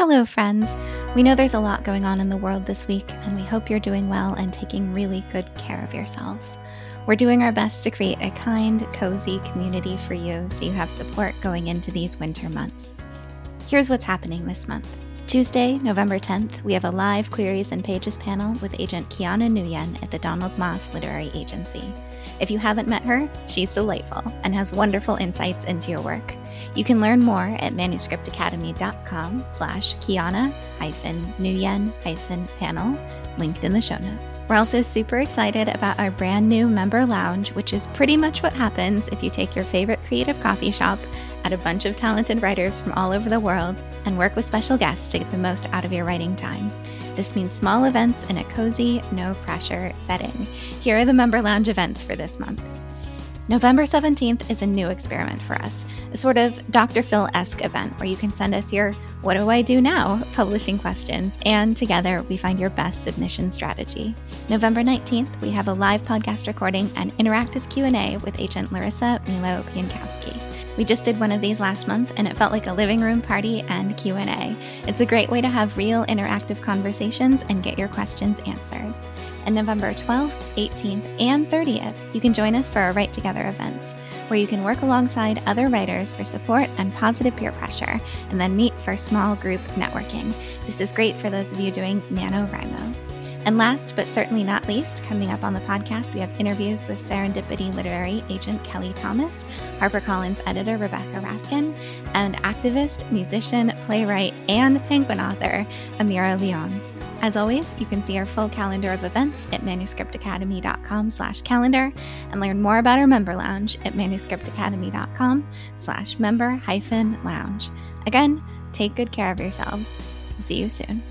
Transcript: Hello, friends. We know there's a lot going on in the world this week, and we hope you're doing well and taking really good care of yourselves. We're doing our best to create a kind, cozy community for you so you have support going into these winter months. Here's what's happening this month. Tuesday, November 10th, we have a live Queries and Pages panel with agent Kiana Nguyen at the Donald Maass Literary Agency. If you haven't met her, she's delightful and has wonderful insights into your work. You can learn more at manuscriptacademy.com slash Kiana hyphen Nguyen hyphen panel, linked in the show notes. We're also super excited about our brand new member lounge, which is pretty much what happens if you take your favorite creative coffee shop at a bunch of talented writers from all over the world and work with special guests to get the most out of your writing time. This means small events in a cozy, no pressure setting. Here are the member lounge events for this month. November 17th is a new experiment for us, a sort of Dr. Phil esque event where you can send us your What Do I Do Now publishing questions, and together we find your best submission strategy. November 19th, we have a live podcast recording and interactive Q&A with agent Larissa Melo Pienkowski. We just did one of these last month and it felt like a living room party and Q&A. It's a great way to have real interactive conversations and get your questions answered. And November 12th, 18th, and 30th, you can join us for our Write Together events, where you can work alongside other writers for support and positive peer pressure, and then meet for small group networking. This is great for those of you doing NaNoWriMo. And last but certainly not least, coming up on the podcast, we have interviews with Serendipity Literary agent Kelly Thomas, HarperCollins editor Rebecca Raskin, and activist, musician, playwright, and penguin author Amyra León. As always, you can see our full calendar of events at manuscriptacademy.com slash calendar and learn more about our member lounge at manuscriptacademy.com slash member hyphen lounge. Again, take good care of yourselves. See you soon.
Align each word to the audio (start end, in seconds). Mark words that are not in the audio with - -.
Hello, 0.00 0.24
friends. 0.24 0.74
We 1.14 1.22
know 1.22 1.34
there's 1.34 1.52
a 1.52 1.60
lot 1.60 1.84
going 1.84 2.06
on 2.06 2.20
in 2.20 2.30
the 2.30 2.36
world 2.38 2.64
this 2.64 2.88
week, 2.88 3.04
and 3.12 3.36
we 3.36 3.42
hope 3.42 3.68
you're 3.68 3.78
doing 3.78 4.08
well 4.08 4.32
and 4.32 4.50
taking 4.50 4.94
really 4.94 5.22
good 5.30 5.46
care 5.58 5.84
of 5.84 5.92
yourselves. 5.92 6.56
We're 7.06 7.16
doing 7.16 7.42
our 7.42 7.52
best 7.52 7.84
to 7.84 7.90
create 7.90 8.16
a 8.22 8.30
kind, 8.30 8.90
cozy 8.94 9.40
community 9.40 9.98
for 9.98 10.14
you 10.14 10.48
so 10.48 10.64
you 10.64 10.72
have 10.72 10.88
support 10.90 11.34
going 11.42 11.66
into 11.66 11.90
these 11.90 12.18
winter 12.18 12.48
months. 12.48 12.94
Here's 13.66 13.90
what's 13.90 14.02
happening 14.02 14.46
this 14.46 14.66
month. 14.66 14.88
Tuesday, 15.30 15.78
November 15.78 16.18
10th, 16.18 16.60
we 16.64 16.72
have 16.72 16.84
a 16.84 16.90
live 16.90 17.30
Queries 17.30 17.70
and 17.70 17.84
Pages 17.84 18.18
panel 18.18 18.52
with 18.54 18.74
agent 18.80 19.08
Kiana 19.10 19.48
Nguyen 19.48 20.02
at 20.02 20.10
the 20.10 20.18
Donald 20.18 20.50
Maass 20.56 20.92
Literary 20.92 21.30
Agency. 21.34 21.94
If 22.40 22.50
you 22.50 22.58
haven't 22.58 22.88
met 22.88 23.04
her, 23.04 23.30
she's 23.46 23.72
delightful 23.72 24.24
and 24.42 24.52
has 24.56 24.72
wonderful 24.72 25.14
insights 25.14 25.62
into 25.62 25.92
your 25.92 26.00
work. 26.02 26.34
You 26.74 26.82
can 26.82 27.00
learn 27.00 27.20
more 27.20 27.56
at 27.60 27.74
manuscriptacademy.com 27.74 29.44
slash 29.46 29.94
Kiana 29.98 30.52
hyphen 30.80 31.32
Nguyen 31.38 31.92
hyphen 32.02 32.48
panel, 32.58 32.98
linked 33.38 33.62
in 33.62 33.72
the 33.72 33.80
show 33.80 33.98
notes. 33.98 34.40
We're 34.48 34.56
also 34.56 34.82
super 34.82 35.20
excited 35.20 35.68
about 35.68 36.00
our 36.00 36.10
brand 36.10 36.48
new 36.48 36.68
member 36.68 37.06
lounge, 37.06 37.52
which 37.52 37.72
is 37.72 37.86
pretty 37.88 38.16
much 38.16 38.42
what 38.42 38.52
happens 38.52 39.06
if 39.06 39.22
you 39.22 39.30
take 39.30 39.54
your 39.54 39.64
favorite 39.66 40.00
creative 40.08 40.40
coffee 40.40 40.72
shop 40.72 40.98
at 41.44 41.52
a 41.52 41.58
bunch 41.58 41.84
of 41.84 41.96
talented 41.96 42.42
writers 42.42 42.80
from 42.80 42.92
all 42.92 43.12
over 43.12 43.28
the 43.28 43.40
world 43.40 43.82
and 44.04 44.18
work 44.18 44.36
with 44.36 44.46
special 44.46 44.76
guests 44.76 45.10
to 45.12 45.18
get 45.18 45.30
the 45.30 45.38
most 45.38 45.68
out 45.72 45.84
of 45.84 45.92
your 45.92 46.04
writing 46.04 46.36
time. 46.36 46.70
This 47.16 47.34
means 47.34 47.52
small 47.52 47.84
events 47.84 48.24
in 48.30 48.38
a 48.38 48.44
cozy, 48.44 49.02
no 49.12 49.34
pressure 49.42 49.92
setting. 49.98 50.32
Here 50.80 50.98
are 50.98 51.04
the 51.04 51.12
member 51.12 51.42
lounge 51.42 51.68
events 51.68 52.02
for 52.02 52.16
this 52.16 52.38
month. 52.38 52.62
November 53.50 53.82
17th 53.82 54.48
is 54.48 54.62
a 54.62 54.66
new 54.66 54.90
experiment 54.90 55.42
for 55.42 55.56
us, 55.56 55.84
a 56.12 56.16
sort 56.16 56.38
of 56.38 56.70
Dr. 56.70 57.02
Phil 57.02 57.28
esque 57.34 57.64
event 57.64 57.98
where 57.98 58.08
you 58.08 58.16
can 58.16 58.32
send 58.32 58.54
us 58.54 58.72
your 58.72 58.92
What 59.22 59.36
Do 59.36 59.50
I 59.50 59.60
Do 59.60 59.80
Now 59.80 60.22
publishing 60.34 60.78
questions, 60.78 61.36
and 61.44 61.76
together 61.76 62.22
we 62.28 62.36
find 62.36 62.60
your 62.60 62.70
best 62.70 63.02
submission 63.02 63.50
strategy. 63.50 64.14
November 64.48 64.82
19th, 64.82 65.40
we 65.40 65.50
have 65.50 65.66
a 65.66 65.72
live 65.72 66.02
podcast 66.02 66.46
recording 66.46 66.92
and 66.94 67.12
interactive 67.18 67.68
Q&A 67.70 68.18
with 68.18 68.38
agent 68.38 68.72
Larissa 68.72 69.20
Melo 69.26 69.64
Pienkowski. 69.74 70.49
We 70.76 70.84
just 70.84 71.04
did 71.04 71.18
one 71.20 71.32
of 71.32 71.40
these 71.40 71.60
last 71.60 71.88
month 71.88 72.12
and 72.16 72.26
it 72.26 72.36
felt 72.36 72.52
like 72.52 72.66
a 72.66 72.72
living 72.72 73.00
room 73.00 73.20
party 73.20 73.62
and 73.68 73.96
Q&A. 73.96 74.56
It's 74.86 75.00
a 75.00 75.06
great 75.06 75.30
way 75.30 75.40
to 75.40 75.48
have 75.48 75.76
real 75.76 76.04
interactive 76.06 76.60
conversations 76.60 77.44
and 77.48 77.62
get 77.62 77.78
your 77.78 77.88
questions 77.88 78.40
answered. 78.40 78.94
And 79.46 79.54
November 79.54 79.92
12th, 79.92 80.32
18th, 80.56 81.20
and 81.20 81.48
30th, 81.48 82.14
you 82.14 82.20
can 82.20 82.34
join 82.34 82.54
us 82.54 82.68
for 82.68 82.80
our 82.80 82.92
Write 82.92 83.12
Together 83.12 83.46
events, 83.46 83.94
where 84.28 84.38
you 84.38 84.46
can 84.46 84.62
work 84.62 84.82
alongside 84.82 85.42
other 85.46 85.68
writers 85.68 86.12
for 86.12 86.24
support 86.24 86.68
and 86.78 86.94
positive 86.94 87.34
peer 87.36 87.52
pressure, 87.52 88.00
and 88.28 88.40
then 88.40 88.54
meet 88.54 88.78
for 88.80 88.96
small 88.96 89.34
group 89.36 89.60
networking. 89.72 90.32
This 90.66 90.80
is 90.80 90.92
great 90.92 91.16
for 91.16 91.30
those 91.30 91.50
of 91.50 91.58
you 91.58 91.70
doing 91.70 92.02
NaNoWriMo. 92.02 93.09
And 93.46 93.56
last 93.56 93.96
but 93.96 94.06
certainly 94.06 94.44
not 94.44 94.68
least, 94.68 95.02
coming 95.04 95.30
up 95.30 95.42
on 95.42 95.54
the 95.54 95.60
podcast, 95.60 96.12
we 96.12 96.20
have 96.20 96.38
interviews 96.38 96.86
with 96.86 97.02
Serendipity 97.08 97.74
Literary 97.74 98.22
agent 98.28 98.62
Kelly 98.64 98.92
Thomas, 98.92 99.44
HarperCollins 99.78 100.42
editor 100.46 100.76
Rebecca 100.76 101.20
Raskin, 101.20 101.74
and 102.14 102.36
activist, 102.38 103.10
musician, 103.10 103.72
playwright, 103.86 104.34
and 104.48 104.82
penguin 104.84 105.20
author 105.20 105.66
Amyra 105.98 106.36
León. 106.36 106.80
As 107.22 107.36
always, 107.36 107.70
you 107.78 107.86
can 107.86 108.02
see 108.02 108.16
our 108.18 108.24
full 108.24 108.48
calendar 108.48 108.92
of 108.92 109.04
events 109.04 109.46
at 109.52 109.62
manuscriptacademy.com 109.62 111.10
slash 111.10 111.42
calendar 111.42 111.92
and 112.30 112.40
learn 112.40 112.62
more 112.62 112.78
about 112.78 112.98
our 112.98 113.06
member 113.06 113.34
lounge 113.34 113.78
at 113.84 113.92
manuscriptacademy.com 113.92 115.46
slash 115.76 116.18
member 116.18 116.50
hyphen 116.50 117.22
lounge. 117.22 117.70
Again, 118.06 118.42
take 118.72 118.94
good 118.94 119.12
care 119.12 119.30
of 119.30 119.40
yourselves. 119.40 119.94
See 120.40 120.56
you 120.56 120.70
soon. 120.70 121.02